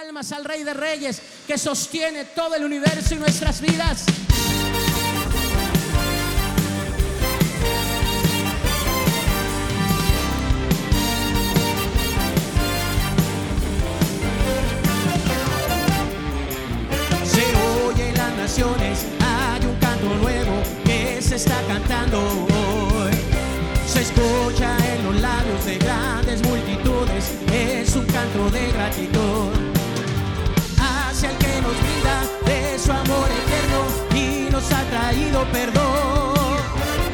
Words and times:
palmas 0.00 0.30
al 0.30 0.44
Rey 0.44 0.62
de 0.62 0.74
Reyes 0.74 1.20
que 1.46 1.58
sostiene 1.58 2.24
todo 2.24 2.54
el 2.54 2.64
universo 2.64 3.14
y 3.14 3.18
nuestras 3.18 3.60
vidas. 3.60 4.04
Se 17.24 17.44
oye 17.88 18.08
en 18.10 18.16
las 18.16 18.36
naciones, 18.36 19.06
hay 19.20 19.66
un 19.66 19.76
canto 19.80 20.14
nuevo 20.22 20.62
que 20.84 21.20
se 21.20 21.36
está 21.36 21.60
cantando 21.66 22.20
hoy. 22.20 23.10
Se 23.86 24.02
escucha 24.02 24.76
en 24.94 25.04
los 25.06 25.20
labios 25.20 25.64
de 25.64 25.78
grandes 25.78 26.42
multitudes, 26.42 27.32
es 27.52 27.96
un 27.96 28.06
canto 28.06 28.48
de 28.50 28.68
gratitud 28.72 29.57
perdón. 35.46 36.58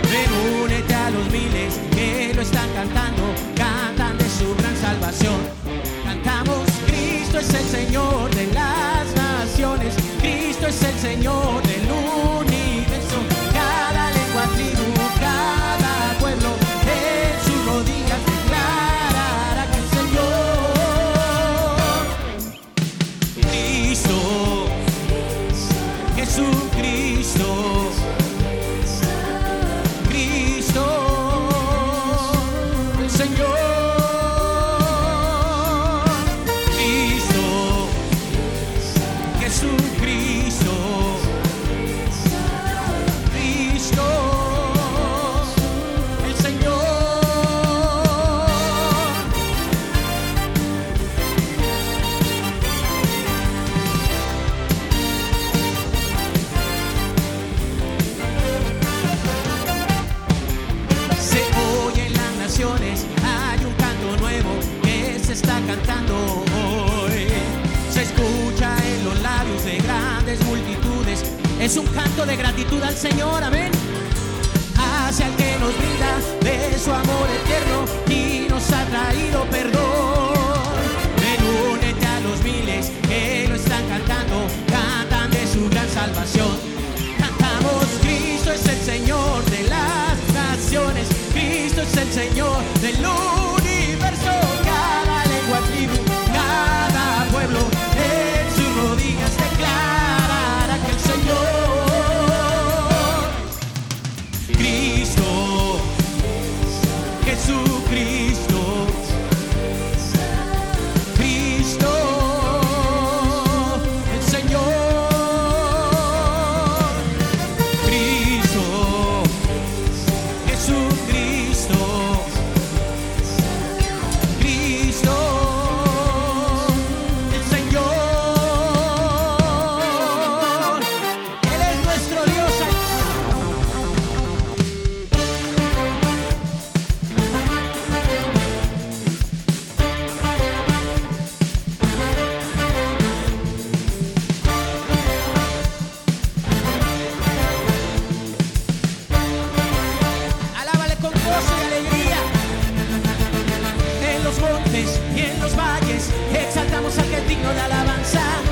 Reúnete 0.02 0.94
a 0.94 1.10
los 1.10 1.30
miles 1.30 1.80
que 1.92 2.32
lo 2.34 2.42
están 2.42 2.68
cantando, 2.72 3.22
cantan 3.54 4.18
de 4.18 4.28
su 4.28 4.54
gran 4.56 4.76
salvación. 4.76 5.40
Cantamos, 6.04 6.68
Cristo 6.86 7.38
es 7.38 7.52
el 7.54 7.64
Señor 7.64 8.34
de 8.34 8.46
las 8.52 9.14
naciones, 9.14 9.94
Cristo 10.20 10.66
es 10.66 10.82
el 10.82 10.98
Señor 10.98 11.53
Es 71.64 71.78
un 71.78 71.86
canto 71.86 72.26
de 72.26 72.36
gratitud 72.36 72.82
al 72.82 72.94
Señor, 72.94 73.42
amén. 73.42 73.72
Hacia 74.76 75.28
el 75.28 75.34
que 75.34 75.56
nos 75.58 75.74
brinda 75.78 76.20
de 76.42 76.78
su 76.78 76.92
amor 76.92 77.26
eterno 77.42 77.86
y 78.06 78.46
nos 78.50 78.70
ha 78.70 78.84
traído 78.84 79.46
perdón. 79.46 80.34
Ven, 81.22 81.72
únete 81.72 82.06
a 82.06 82.20
los 82.20 82.42
miles 82.42 82.92
que 83.08 83.46
lo 83.48 83.54
están 83.54 83.82
cantando, 83.88 84.46
cantan 84.68 85.30
de 85.30 85.46
su 85.46 85.66
gran 85.70 85.88
salvación. 85.88 86.43
Y 154.74 155.20
en 155.20 155.40
los 155.40 155.54
valles 155.54 156.10
exaltamos 156.32 156.98
al 156.98 157.08
que 157.08 157.16
es 157.18 157.28
digno 157.28 157.48
de 157.54 157.60
alabanza. 157.60 158.43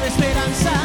De 0.00 0.08
esperanza. 0.08 0.81